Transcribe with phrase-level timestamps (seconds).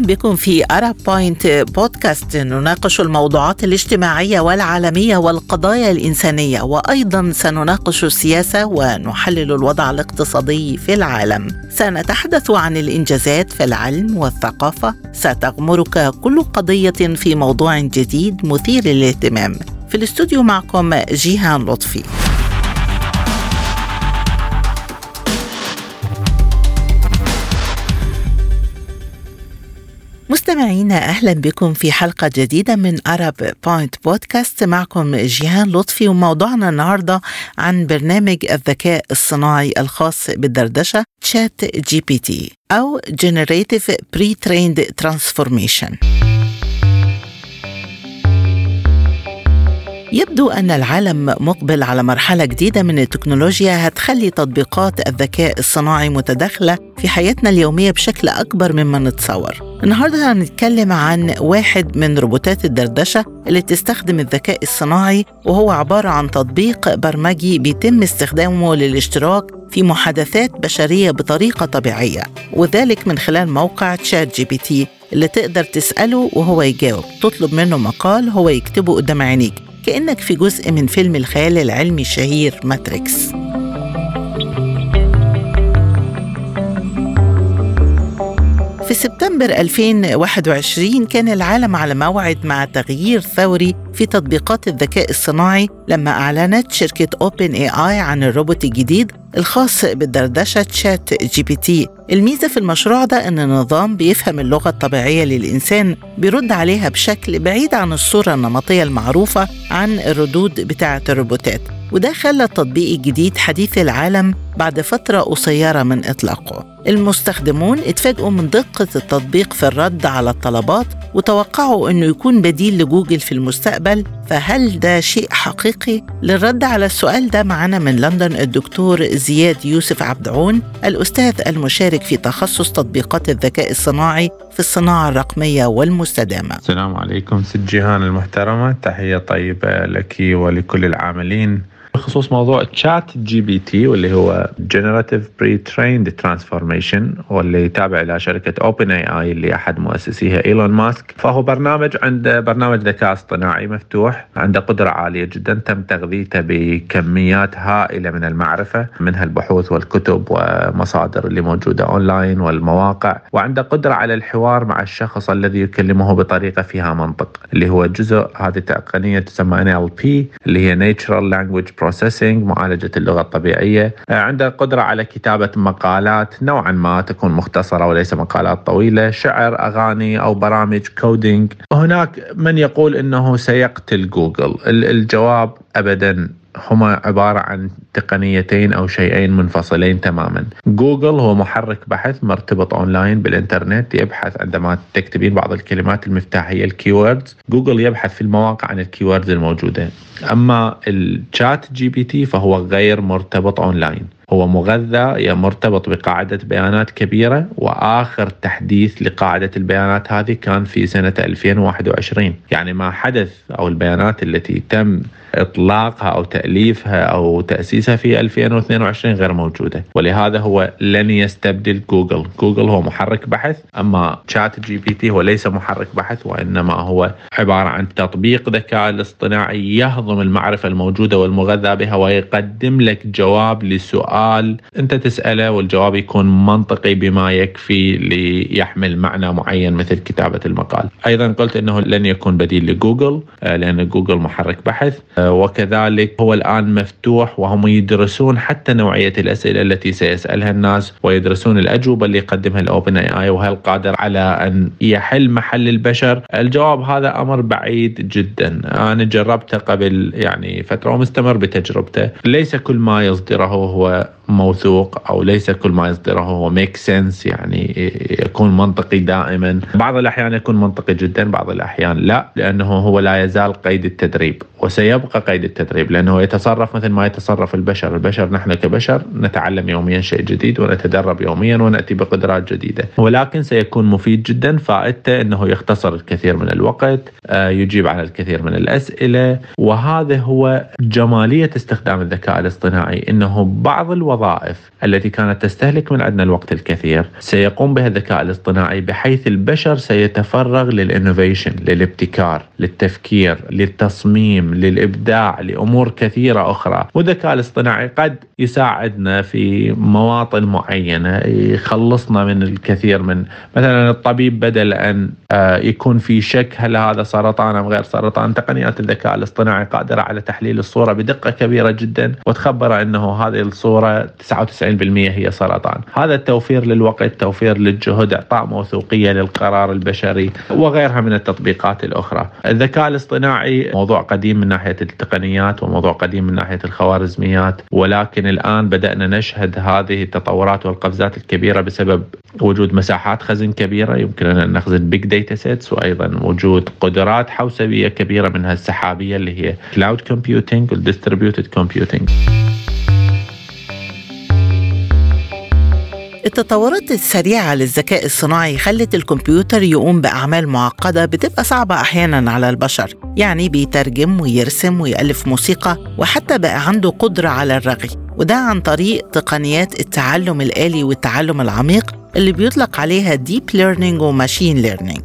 [0.00, 8.64] أهلا بكم في أرب بوينت بودكاست نناقش الموضوعات الاجتماعية والعالمية والقضايا الإنسانية وأيضا سنناقش السياسة
[8.66, 11.48] ونحلل الوضع الاقتصادي في العالم.
[11.70, 14.94] سنتحدث عن الإنجازات في العلم والثقافة.
[15.12, 19.58] ستغمرك كل قضية في موضوع جديد مثير للاهتمام.
[19.88, 22.02] في الاستوديو معكم جيهان لطفي.
[30.30, 33.34] مستمعينا أهلا بكم في حلقة جديدة من ارب
[33.64, 37.20] بوينت بودكاست معكم جيهان لطفي وموضوعنا النهارده
[37.58, 45.96] عن برنامج الذكاء الصناعي الخاص بالدردشة ChatGPT أو Generative Pre-trained Transformation.
[50.12, 57.08] يبدو أن العالم مقبل على مرحلة جديدة من التكنولوجيا هتخلي تطبيقات الذكاء الصناعي متداخلة في
[57.08, 59.80] حياتنا اليومية بشكل أكبر مما نتصور.
[59.84, 66.94] النهاردة هنتكلم عن واحد من روبوتات الدردشة اللي تستخدم الذكاء الصناعي وهو عبارة عن تطبيق
[66.94, 72.22] برمجي بيتم استخدامه للاشتراك في محادثات بشرية بطريقة طبيعية
[72.52, 77.04] وذلك من خلال موقع ChatGPT اللي تقدر تسأله وهو يجاوب.
[77.22, 79.69] تطلب منه مقال هو يكتبه قدام عينيك.
[79.86, 83.30] كأنك في جزء من فيلم الخيال العلمي الشهير ماتريكس.
[88.90, 96.10] في سبتمبر 2021 كان العالم على موعد مع تغيير ثوري في تطبيقات الذكاء الصناعي لما
[96.10, 101.88] أعلنت شركة OpenAI عن الروبوت الجديد الخاص بالدردشة ChatGPT.
[102.12, 107.92] الميزة في المشروع ده أن النظام بيفهم اللغة الطبيعية للإنسان بيرد عليها بشكل بعيد عن
[107.92, 111.60] الصورة النمطية المعروفة عن الردود بتاعة الروبوتات.
[111.92, 116.66] وده خلى التطبيق الجديد حديث العالم بعد فترة قصيرة من إطلاقه.
[116.86, 123.32] المستخدمون اتفاجئوا من دقة التطبيق في الرد على الطلبات وتوقعوا أنه يكون بديل لجوجل في
[123.32, 130.02] المستقبل فهل ده شيء حقيقي؟ للرد على السؤال ده معنا من لندن الدكتور زياد يوسف
[130.02, 136.56] عبدعون الأستاذ المشارك في تخصص تطبيقات الذكاء الصناعي في الصناعة الرقمية والمستدامة.
[136.56, 138.72] السلام عليكم ست جيهان المحترمة.
[138.82, 141.79] تحية طيبة لك ولكل العاملين.
[141.94, 149.78] بخصوص موضوع ChatGPT واللي هو Generative Pre-trained Transformation واللي تابع إلى شركة OpenAI اللي أحد
[149.78, 151.14] مؤسسيها إيلون ماسك.
[151.16, 158.10] فهو برنامج عنده برنامج ذكاء اصطناعي مفتوح عنده قدرة عالية جدا تم تغذيته بكميات هائلة
[158.10, 164.82] من المعرفة منها البحوث والكتب ومصادر اللي موجودة اونلاين والمواقع وعنده قدرة على الحوار مع
[164.82, 170.04] الشخص الذي يكلمه بطريقة فيها منطق اللي هو جزء هذه التقنيه تسمى NLP
[170.46, 173.94] اللي هي Natural Language Processing معالجة اللغة الطبيعية.
[174.08, 179.10] آه، عنده قدرة على كتابة مقالات نوعا ما تكون مختصرة وليس مقالات طويلة.
[179.10, 187.38] شعر أغاني أو برامج coding هناك من يقول أنه سيقتل جوجل الجواب أبدا هما عبارة
[187.38, 190.44] عن تقنيتين أو شيئين منفصلين تماما.
[190.66, 197.36] جوجل هو محرك بحث مرتبط أونلاين بالإنترنت يبحث عندما تكتبين بعض الكلمات المفتاحية ال keywords
[197.50, 199.88] جوجل يبحث في المواقع عن ال keywords الموجودة.
[200.32, 204.20] أما ال ChatGPT فهو غير مرتبط أونلاين.
[204.32, 212.34] هو مغذى مرتبط بقاعدة بيانات كبيرة وآخر تحديث لقاعدة البيانات هذه كان في سنة 2021
[212.50, 215.02] يعني ما حدث أو البيانات التي تم
[215.34, 219.84] إطلاقها أو تأليفها أو تأسيسها في 2022 غير موجودة.
[219.94, 222.24] ولهذا هو لن يستبدل جوجل.
[222.40, 228.48] جوجل هو محرك بحث أما ChatGPT هو ليس محرك بحث وإنما هو عبارة عن تطبيق
[228.48, 236.46] ذكاء الاصطناعي يهضم المعرفة الموجودة والمغذى بها ويقدم لك جواب لسؤال أنت تسأله والجواب يكون
[236.46, 240.88] منطقي بما يكفي ليحمل معنى معين مثل كتابة المقال.
[241.06, 245.00] أيضا قلت إنه لن يكون بديل لجوجل آه، لأن جوجل محرك بحث.
[245.28, 252.18] وكذلك هو الآن مفتوح وهم يدرسون حتى نوعية الأسئلة التي سيسألها الناس ويدرسون الأجوبة اللي
[252.18, 258.60] يقدمها ال OpenAI وهل قادر على أن يحل محل البشر؟ الجواب هذا أمر بعيد جدا.
[258.92, 262.10] أنا جربته قبل يعني فترة ومستمر بتجربته.
[262.24, 267.74] ليس كل ما يصدره هو موثوق أو ليس كل ما يصدره هو make sense يعني
[268.24, 269.60] يكون منطقي دائما.
[269.74, 275.20] بعض الأحيان يكون منطقي جدا بعض الأحيان لا لأنه هو لا يزال قيد التدريب وسيبقى
[275.20, 277.94] قيد التدريب لأنه يتصرف مثل ما يتصرف البشر.
[277.94, 282.84] البشر نحن كبشر نتعلم يوميا شيء جديد ونتدرب يوميا ونأتي بقدرات جديدة.
[282.96, 288.54] ولكن سيكون مفيد جدا فائدته إنه يختصر الكثير من الوقت آه، يجيب على الكثير من
[288.54, 289.38] الأسئلة.
[289.58, 296.22] وهذا هو جمالية استخدام الذكاء الاصطناعي إنه بعض الوظائف الوظائف التي كانت تستهلك من عندنا
[296.22, 297.04] الوقت الكثير.
[297.18, 306.88] سيقوم بها الذكاء الاصطناعي بحيث البشر سيتفرغ للإنوفيشن للابتكار للتفكير للتصميم للإبداع لأمور كثيرة أخرى.
[306.94, 313.24] والذكاء الاصطناعي قد يساعدنا في مواطن معينة يخلصنا من الكثير من
[313.56, 318.34] مثلا الطبيب بدل أن آه، يكون في شك هل هذا سرطان أم غير سرطان.
[318.34, 325.10] تقنيات الذكاء الاصطناعي قادرة على تحليل الصورة بدقة كبيرة جدا وتخبر أنه هذه الصورة 99%
[325.10, 325.80] هي سرطان.
[325.94, 332.30] هذا التوفير للوقت توفير للجهد إعطاء موثوقية للقرار البشري وغيرها من التطبيقات الأخرى.
[332.46, 339.06] الذكاء الاصطناعي موضوع قديم من ناحية التقنيات وموضوع قديم من ناحية الخوارزميات ولكن الآن بدأنا
[339.06, 342.02] نشهد هذه التطورات والقفزات الكبيرة بسبب
[342.40, 343.96] وجود مساحات خزن كبيرة.
[343.96, 349.54] يمكننا أن نخزن big data sets وأيضا وجود قدرات حوسبية كبيرة منها السحابية اللي هي
[349.74, 352.10] cloud computing وال distributed computing
[356.26, 363.48] التطورات السريعة للذكاء الصناعي خلت الكمبيوتر يقوم بأعمال معقدة بتبقى صعبة أحيانا على البشر يعني
[363.48, 367.88] بيترجم ويرسم ويألف موسيقى وحتى بقى عنده قدرة على الرغي.
[368.16, 374.58] وده عن طريق تقنيات التعلم الآلي والتعلم العميق اللي بيطلق عليها deep learning و machine
[374.58, 375.02] learning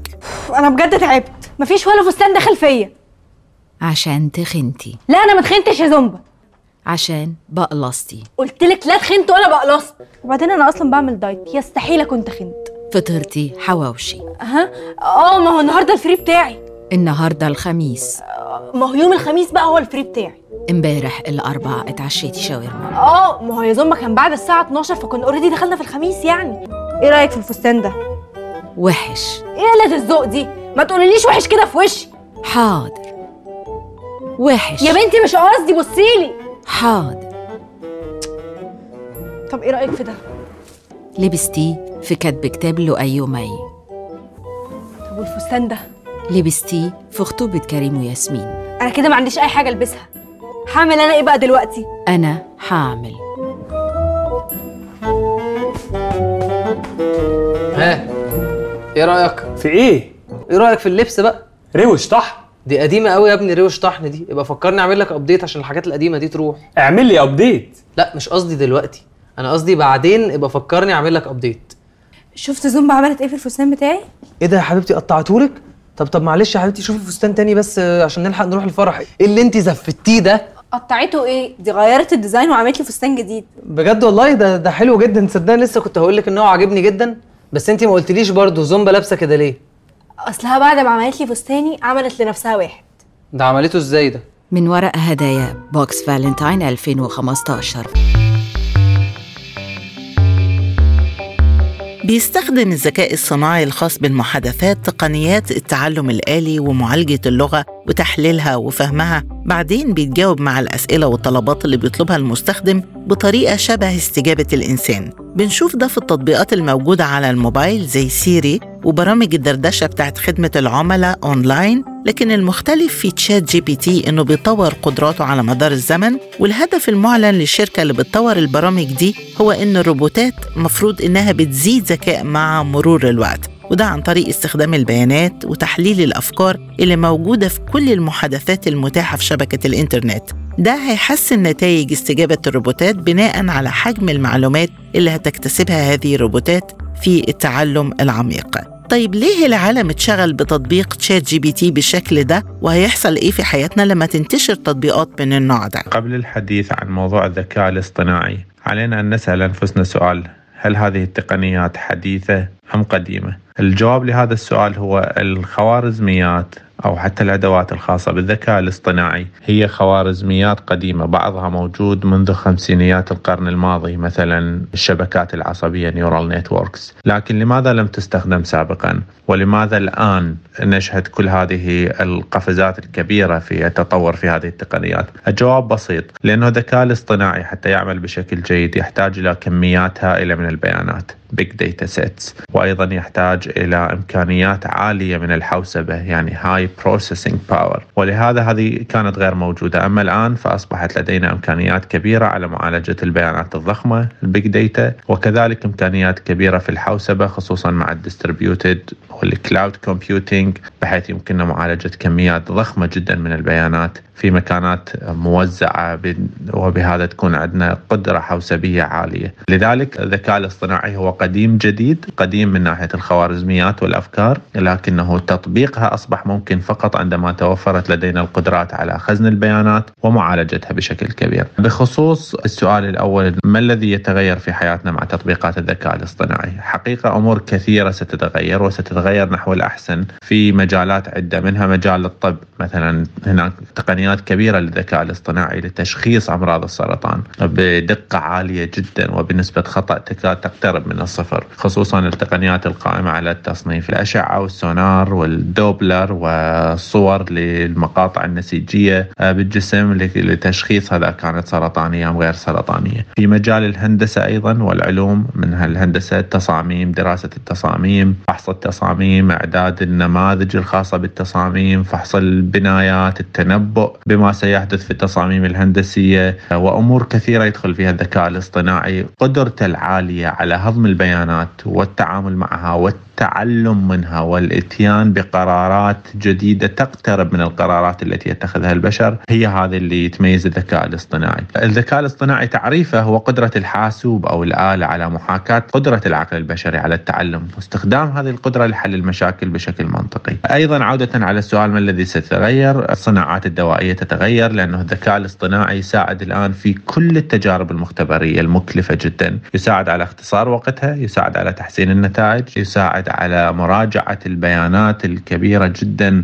[0.56, 1.32] أنا بجد تعبت.
[1.60, 2.92] مفيش ولا فستان دخل فيا.
[3.82, 4.98] عشان تخنتي.
[5.10, 6.20] لا أنا ما تخنتش يا زومبا.
[6.86, 11.56] عشان بقلظتي قلت لك لا تخنت ولا بقلظت وبعدين أنا أصلا بعمل diet.
[11.56, 12.68] يستحيل أكون تخنت.
[12.94, 14.22] فطرتي حواوشي.
[14.42, 14.72] ها
[15.02, 16.60] آه ما هو النهارده ال free بتاعي.
[16.94, 18.22] النهارده الخميس.
[18.74, 20.42] ما هو يوم الخميس بقى هو ال free بتاعي.
[20.70, 22.90] امبارح الاربع اتعشيتي شاورما.
[22.98, 26.68] آه ما هو يا كان بعد الساعة 12 فكنا already دخلنا في الخميس يعني.
[27.02, 27.94] إيه رأيك في الفستان ده؟
[28.78, 29.42] وحش.
[29.42, 32.08] إيه قلة الذوق دي؟ ما تقوليليش وحش كده في وشي.
[32.44, 33.16] حاضر.
[34.40, 34.82] وحش.
[34.82, 36.45] يا بنتي مش قصدي بصيلي.
[36.66, 37.36] حاضر.
[39.52, 40.14] طب إيه رأيك في ده؟
[41.20, 43.50] لبستيه في كتب كتاب لؤي ومي
[45.12, 45.78] طب والفستان ده؟
[46.32, 48.42] لبستيه في خطوبة كريم وياسمين.
[48.82, 50.08] أنا كده ما عنديش أي حاجة ألبسها.
[50.76, 53.16] هعمل أنا إيه بقى دلوقتي؟ أنا هعمل.
[57.76, 58.08] ها
[58.96, 60.12] إيه رأيك؟ في إيه؟
[60.52, 61.44] إيه رأيك في اللبس بقى؟
[61.76, 64.26] روش طحن دي قديمة قوي يا ابني روش طحن دي.
[64.30, 66.58] يبقى فكرني اعمل لك update عشان الحاجات القديمة دي تروح.
[66.78, 69.04] اعمل لي update لا مش قصدي دلوقتي.
[69.40, 71.74] أنا قصدي بعدين يبقى فكرني اعمل لك update
[72.36, 74.00] شفت زومبا عملت إيه في الفستان بتاعي؟
[74.42, 75.52] إيه ده يا حبيبتي قطعتهولك؟
[75.98, 79.02] طب طب معلش يا حبيبتي شوفي فستان تاني بس عشان نلحق نروح الفرح.
[79.22, 80.42] إيه اللي انت زفتيه ده؟
[80.72, 83.46] قطعته إيه؟ دي غيرت ال design وعملت لي فستان جديد.
[83.64, 85.26] بجد والله؟ ده ده حلو جدا.
[85.26, 87.18] تصدقني لسه كنت هقول لك إن هو عاجبني جدا.
[87.54, 89.58] بس انت ما قلتليش برضه زومبا لابسة كده ليه؟
[90.20, 92.84] أصلها بعد ما عملت لي فستاني عملت لنفسها واحد.
[93.34, 94.20] ده عملته إزاي ده؟
[94.52, 97.88] من ورق هدايا box Valentine 2015
[102.06, 109.24] بيستخدم الذكاء الصناعي الخاص بالمحادثات تقنيات التعلم الآلي ومعالجة اللغة وتحليلها وفهمها.
[109.46, 115.10] بعدين بيتجاوب مع الأسئلة والطلبات اللي بيطلبها المستخدم بطريقة شبه استجابة الإنسان.
[115.36, 121.95] بنشوف ده في التطبيقات الموجودة على الموبايل زي سيري وبرامج الدردشة بتاعت خدمة العملاء أونلاين
[122.06, 128.38] لكن المختلف في ChatGPT إنه بيطور قدراته على مدار الزمن والهدف المعلن للشركة اللي بتطور
[128.38, 134.28] البرامج دي هو إن الروبوتات مفروض إنها بتزيد ذكاء مع مرور الوقت وده عن طريق
[134.28, 140.24] استخدام البيانات وتحليل الأفكار اللي موجودة في كل المحادثات المتاحة في شبكة الإنترنت.
[140.58, 146.72] ده هيحسن نتائج استجابة الروبوتات بناء على حجم المعلومات اللي هتكتسبها هذه الروبوتات
[147.02, 148.75] في التعلم العميق.
[148.90, 155.22] طيب ليه العالم اتشغل بتطبيق ChatGPT بالشكل ده؟ وهيحصل إيه في حياتنا لما تنتشر تطبيقات
[155.22, 160.24] من النوع ده؟ قبل الحديث عن موضوع الذكاء الاصطناعي علينا أن نسأل أنفسنا سؤال
[160.58, 166.56] هل هذه التقنيات حديثة أم قديمة؟ الجواب لهذا السؤال هو الخوارزميات.
[166.86, 169.28] أو حتى الأدوات الخاصة بالذكاء الاصطناعي.
[169.46, 177.40] هي خوارزميات قديمة بعضها موجود منذ خمسينيات القرن الماضي مثلا الشبكات العصبية neural networks لكن
[177.40, 184.48] لماذا لم تستخدم سابقا؟ ولماذا الآن نشهد كل هذه القفزات الكبيرة في التطور في هذه
[184.48, 190.50] التقنيات؟ الجواب بسيط لأنه الذكاء الاصطناعي حتى يعمل بشكل جيد يحتاج إلى كميات هائلة من
[190.50, 197.80] البيانات big data sets وأيضا يحتاج إلى إمكانيات عالية من الحوسبة يعني high processing power.
[197.96, 199.86] ولهذا هذه كانت غير موجودة.
[199.86, 206.20] أما الآن فأصبحت لدينا إمكانيات كبيرة على معالجة البيانات الضخمة ال big data وكذلك إمكانيات
[206.20, 212.90] كبيرة في الحوسبة خصوصا مع ال distributed وال cloud computing بحيث يمكننا معالجة كميات ضخمة
[212.94, 216.00] جدا من البيانات في مكانات موزعة
[216.54, 219.34] وبهذا تكون عندنا قدرة حوسبية عالية.
[219.50, 226.55] لذلك الذكاء الاصطناعي هو قديم جديد قديم من ناحية الخوارزميات والأفكار لكنه تطبيقها أصبح ممكن
[226.60, 231.46] فقط عندما توفرت لدينا القدرات على خزن البيانات ومعالجتها بشكل كبير.
[231.60, 237.92] بخصوص السؤال الأول ما الذي يتغير في حياتنا مع تطبيقات الذكاء الاصطناعي؟ حقيقة أمور كثيرة
[237.92, 242.36] ستتغير وستتغير نحو الأحسن في مجالات عدة منها مجال الطب.
[242.60, 250.36] مثلا هناك تقنيات كبيرة للذكاء الاصطناعي لتشخيص أمراض السرطان بدقة عالية جدا وبنسبة خطأ تكاد
[250.36, 253.90] تقترب من الصفر خصوصا التقنيات القائمة على التصنيف.
[253.90, 256.14] الأشعة والسونار والدوبلر
[256.46, 263.06] والصور للمقاطع النسيجية بالجسم لتشخيص هذا كانت سرطانية أم غير سرطانية.
[263.16, 270.98] في مجال الهندسة أيضا والعلوم منها الهندسة التصاميم دراسة التصاميم فحص التصاميم إعداد النماذج الخاصة
[270.98, 279.06] بالتصاميم فحص البنايات التنبؤ بما سيحدث في التصاميم الهندسية وأمور كثيرة يدخل فيها الذكاء الاصطناعي.
[279.20, 285.98] قدرته العالية على هضم البيانات والتعامل معها والتعلم منها والإتيان بقرارات
[286.36, 291.44] جديدة تقترب من القرارات التي يتخذها البشر هي هذه اللي تميز الذكاء الاصطناعي.
[291.64, 297.48] الذكاء الاصطناعي تعريفه هو قدرة الحاسوب أو الآلة على محاكاة قدرة العقل البشري على التعلم
[297.56, 300.36] واستخدام هذه القدرة لحل المشاكل بشكل منطقي.
[300.52, 306.52] أيضا عودة على السؤال ما الذي سيتغير الصناعات الدوائية تتغير لأنه الذكاء الاصطناعي يساعد الآن
[306.52, 309.40] في كل التجارب المختبرية المكلفة جدا.
[309.54, 316.24] يساعد على اختصار وقتها يساعد على تحسين النتائج يساعد على مراجعة البيانات الكبيرة جدا.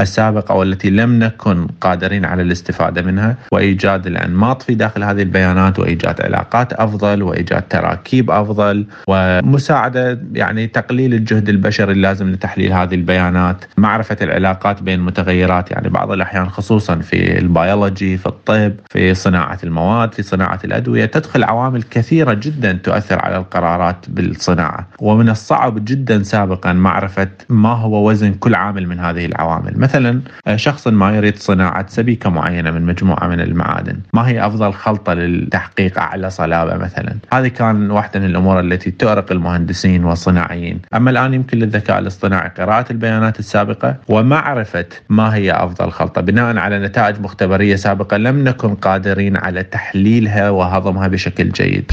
[0.00, 6.20] السابقة والتي لم نكن قادرين على الاستفادة منها وإيجاد الأنماط في داخل هذه البيانات وإيجاد
[6.22, 14.16] علاقات أفضل وإيجاد تراكيب أفضل ومساعدة يعني تقليل الجهد البشري اللازم لتحليل هذه البيانات معرفة
[14.22, 20.22] العلاقات بين متغيرات يعني بعض الأحيان خصوصا في البيولوجي في الطب في صناعة المواد في
[20.22, 24.86] صناعة الأدوية تدخل عوامل كثيرة جدا تؤثر على القرارات بالصناعة.
[24.98, 29.78] ومن الصعب جدا سابقا معرفة ما هو وزن كل عامل من هذه العوامل.
[29.86, 30.20] مثلا
[30.56, 35.98] شخص ما يريد صناعة سبيكة معينة من مجموعة من المعادن ما هي أفضل خلطة للتحقيق
[35.98, 40.80] أعلى صلابة مثلا؟ هذه كان واحدة من الأمور التي تؤرق المهندسين والصناعيين.
[40.94, 46.78] أما الآن يمكن للذكاء الاصطناعي قراءة البيانات السابقة ومعرفة ما هي أفضل خلطة بناء على
[46.78, 51.92] نتائج مختبرية سابقة لم نكن قادرين على تحليلها وهضمها بشكل جيد.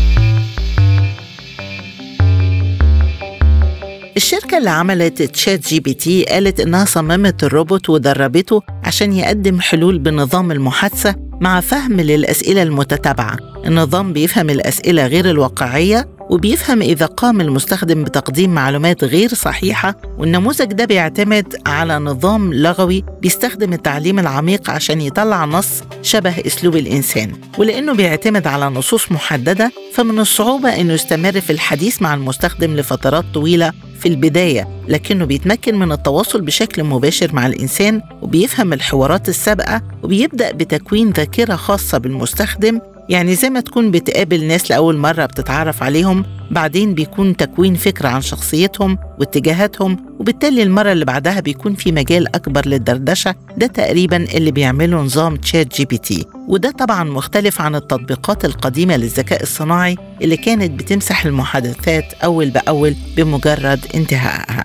[4.18, 11.60] الشركة اللي عملت ChatGPT قالت إنها صممت الروبوت ودربته عشان يقدم حلول بنظام المحادثة مع
[11.60, 13.38] فهم للأسئلة المتتابعة.
[13.66, 20.86] النظام بيفهم الأسئلة غير الواقعية وبيفهم إذا قام المستخدم بتقديم معلومات غير صحيحة والنموذج ده
[20.86, 27.32] بيعتمد على نظام لغوي بيستخدم التعليم العميق عشان يطلع نص شبه أسلوب الإنسان.
[27.58, 33.72] ولأنه بيعتمد على نصوص محددة فمن الصعوبة أنه يستمر في الحديث مع المستخدم لفترات طويلة
[34.00, 41.10] في البداية لكنه بيتمكن من التواصل بشكل مباشر مع الإنسان وبيفهم الحوارات السابقة وبيبدأ بتكوين
[41.12, 42.80] ذاكرة خاصة بالمستخدم
[43.10, 48.22] يعني زي ما تكون بتقابل ناس لأول مرة بتتعرف عليهم بعدين بيكون تكوين فكرة عن
[48.22, 53.36] شخصيتهم واتجاهاتهم وبالتالي المرة اللي بعدها بيكون في مجال أكبر للدردشة.
[53.58, 56.26] ده تقريبا اللي بيعمله نظام ChatGPT.
[56.48, 63.80] وده طبعا مختلف عن التطبيقات القديمة للذكاء الصناعي اللي كانت بتمسح المحادثات أول بأول بمجرد
[63.96, 64.64] انتهائها.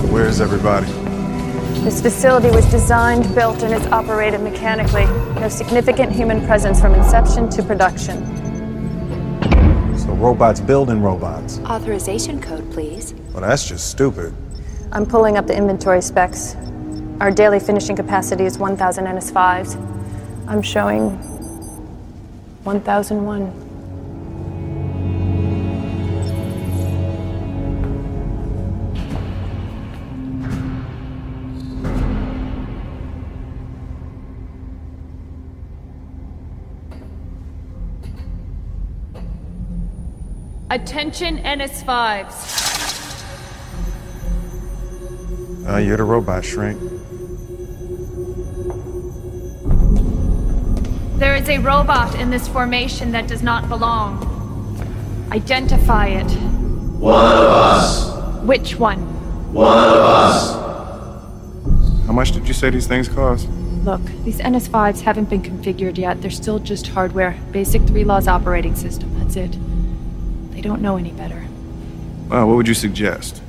[0.00, 1.03] So where's everybody?
[1.82, 5.06] This facility was designed, built, and is operated mechanically.
[5.40, 8.24] No significant human presence from inception to production.
[9.98, 11.58] So robots building robots.
[11.60, 13.14] Authorization code, please.
[13.32, 14.34] Well, that's just stupid.
[14.92, 16.56] I'm pulling up the inventory specs.
[17.20, 19.76] Our daily finishing capacity is 1,000 NS5s.
[20.48, 21.10] I'm showing
[22.64, 23.63] 1,001.
[40.74, 42.34] Attention NS5s.
[45.68, 46.80] Uh, you're the robot shrink.
[51.20, 54.18] There is a robot in this formation that does not belong.
[55.30, 56.32] Identify it.
[56.98, 58.42] One of us.
[58.42, 58.98] Which one?
[59.54, 60.54] One of us.
[62.08, 63.48] How much did you say these things cost?
[63.84, 66.20] Look, these NS5s haven't been configured yet.
[66.20, 67.38] They're still just hardware.
[67.52, 69.16] Basic three laws operating system.
[69.20, 69.56] That's it.
[70.54, 71.44] They don't know any better.
[72.28, 73.42] Well, what would you suggest?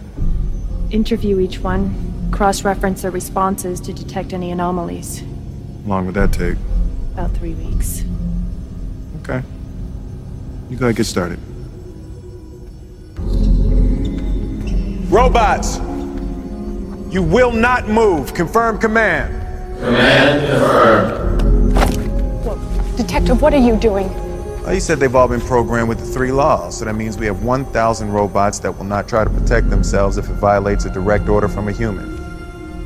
[0.90, 5.20] Interview each one, cross reference their responses to detect any anomalies.
[5.20, 6.58] How long would that take?
[7.14, 8.04] About three weeks.
[9.22, 9.44] Okay.
[10.70, 11.40] You go ahead, get started.
[15.12, 15.78] Robots!
[17.14, 18.34] You will not move.
[18.34, 19.32] Confirm command.
[19.80, 21.22] Command confirmed.
[22.98, 24.10] Detective, what are you doing?
[24.66, 27.28] Well, you said they've all been programmed with the three laws, so that means we
[27.28, 31.30] have 1,000 robots that will not try to protect themselves if it violates a direct
[31.30, 32.18] order from a human.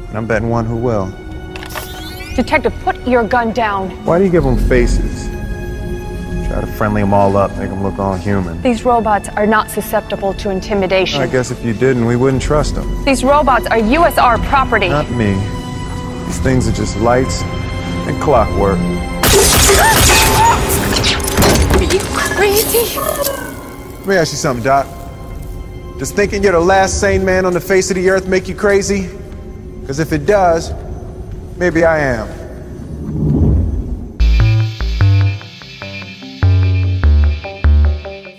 [0.09, 1.09] And I'm betting one who will.
[2.35, 3.91] Detective, put your gun down.
[4.03, 5.27] Why do you give them faces?
[6.49, 8.61] Try to friendly them all up, make them look all human.
[8.61, 11.21] These robots are not susceptible to intimidation.
[11.21, 13.05] I guess if you didn't, we wouldn't trust them.
[13.05, 14.89] These robots are USR property.
[14.89, 15.31] Not me.
[16.25, 18.79] These things are just lights and clockwork.
[21.89, 22.01] Are you
[22.37, 22.99] crazy?
[22.99, 24.85] Let me ask you something, Doc.
[25.97, 28.53] Does thinking you're the last sane man on the face of the earth make you
[28.53, 29.09] crazy?
[29.81, 30.71] Because if it does,
[31.57, 32.27] maybe I am.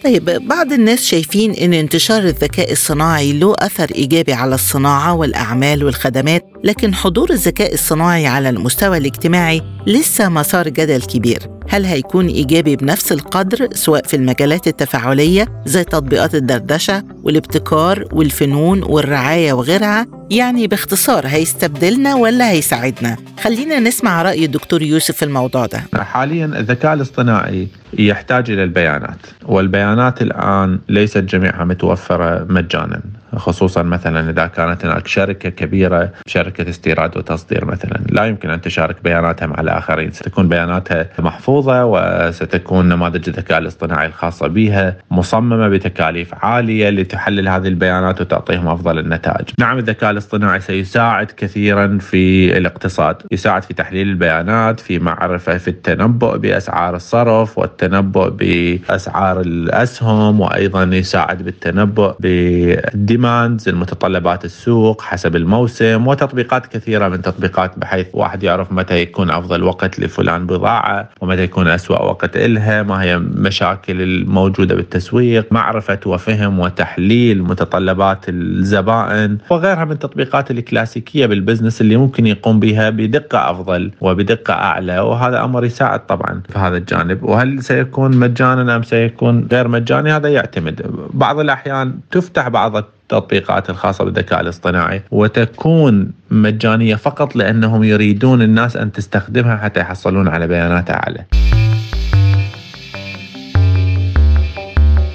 [0.05, 6.45] طيب بعض الناس شايفين إن انتشار الذكاء الصناعي له أثر إيجابي على الصناعة والأعمال والخدمات
[6.65, 13.13] لكن حضور الذكاء الصناعي على المستوى الاجتماعي لسه مسار جدل كبير هل هيكون إيجابي بنفس
[13.13, 22.15] القدر سواء في المجالات التفاعلية زي تطبيقات الدردشة والابتكار والفنون والرعاية وغيرها؟ يعني باختصار هيستبدلنا
[22.15, 26.03] ولا هيساعدنا؟ خلينا نسمع رأي الدكتور يوسف في الموضوع ده.
[26.03, 27.69] حاليا الذكاء الاصطناعي
[27.99, 33.01] يحتاج إلى البيانات والبيانات الآن ليست جميعها متوفرة مجانا
[33.37, 38.01] خصوصا مثلا إذا كانت هناك شركة كبيرة شركة استيراد وتصدير مثلا.
[38.09, 44.47] لا يمكن أن تشارك بياناتها مع الآخرين ستكون بياناتها محفوظة وستكون نماذج الذكاء الاصطناعي الخاصة
[44.47, 49.47] بها مصممة بتكاليف عالية لتحلل هذه البيانات وتعطيهم أفضل النتائج.
[49.59, 56.37] نعم الذكاء الاصطناعي سيساعد كثيرا في الاقتصاد، يساعد في تحليل البيانات، في معرفة في التنبؤ
[56.37, 66.67] بأسعار الصرف والتنبؤ بأسعار الأسهم وأيضا يساعد بالتنبؤ بال demands المتطلبات السوق حسب الموسم وتطبيقات
[66.67, 72.03] كثيرة من تطبيقات بحيث واحد يعرف متى يكون أفضل وقت لفلان بضاعة ومتى يكون اسوء
[72.03, 80.51] وقت إلها ما هي مشاكل الموجودة بالتسويق معرفة وفهم وتحليل متطلبات الزبائن وغيرها من التطبيقات
[80.51, 86.43] الكلاسيكية بال business اللي ممكن يقوم بها بدقة أفضل وبدقة أعلى وهذا أمر يساعد طبعا
[86.49, 87.23] في هذا الجانب.
[87.23, 90.83] وهل سيكون مجانا أم سيكون غير مجاني؟ هذا يعتمد.
[91.15, 98.93] بعض الأحيان تفتح بعض التطبيقات الخاصة بالذكاء الاصطناعي وتكون مجانية فقط لأنهم يريدون الناس أن
[98.93, 101.25] تستخدمها حتى يحصلون على بيانات أعلى.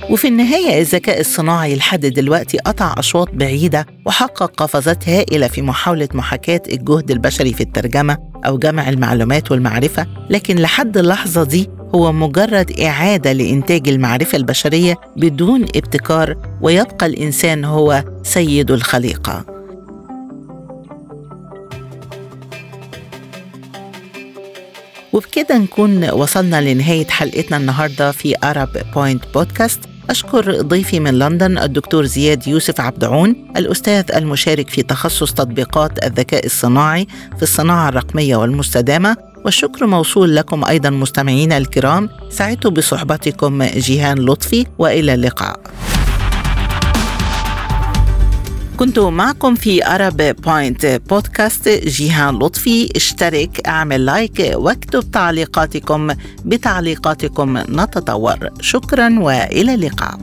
[0.09, 6.61] وفي النهاية الذكاء الصناعي لحد دلوقتي قطع أشواط بعيدة وحقق قفزات هائلة في محاولة محاكاة
[6.71, 13.31] الجهد البشري في الترجمة أو جمع المعلومات والمعرفة لكن لحد اللحظة دي هو مجرد إعادة
[13.31, 19.45] لإنتاج المعرفة البشرية بدون ابتكار ويبقى الإنسان هو سيد الخليقة.
[25.13, 32.05] وبكده نكون وصلنا لنهاية حلقتنا النهاردة في أرب بوينت بودكاست أشكر ضيفي من لندن الدكتور
[32.05, 39.85] زياد يوسف عبدعون الأستاذ المشارك في تخصص تطبيقات الذكاء الصناعي في الصناعة الرقمية والمستدامة والشكر
[39.85, 45.59] موصول لكم أيضا مستمعينا الكرام سعدت بصحبتكم جيهان لطفي وإلى اللقاء.
[48.77, 52.89] كنت معكم في أرب بوينت بودكاست جيهان لطفي.
[52.95, 56.11] اشترك اعمل like واكتب تعليقاتكم.
[56.45, 58.49] بتعليقاتكم نتطور.
[58.61, 60.19] شكرا وإلى اللقاء.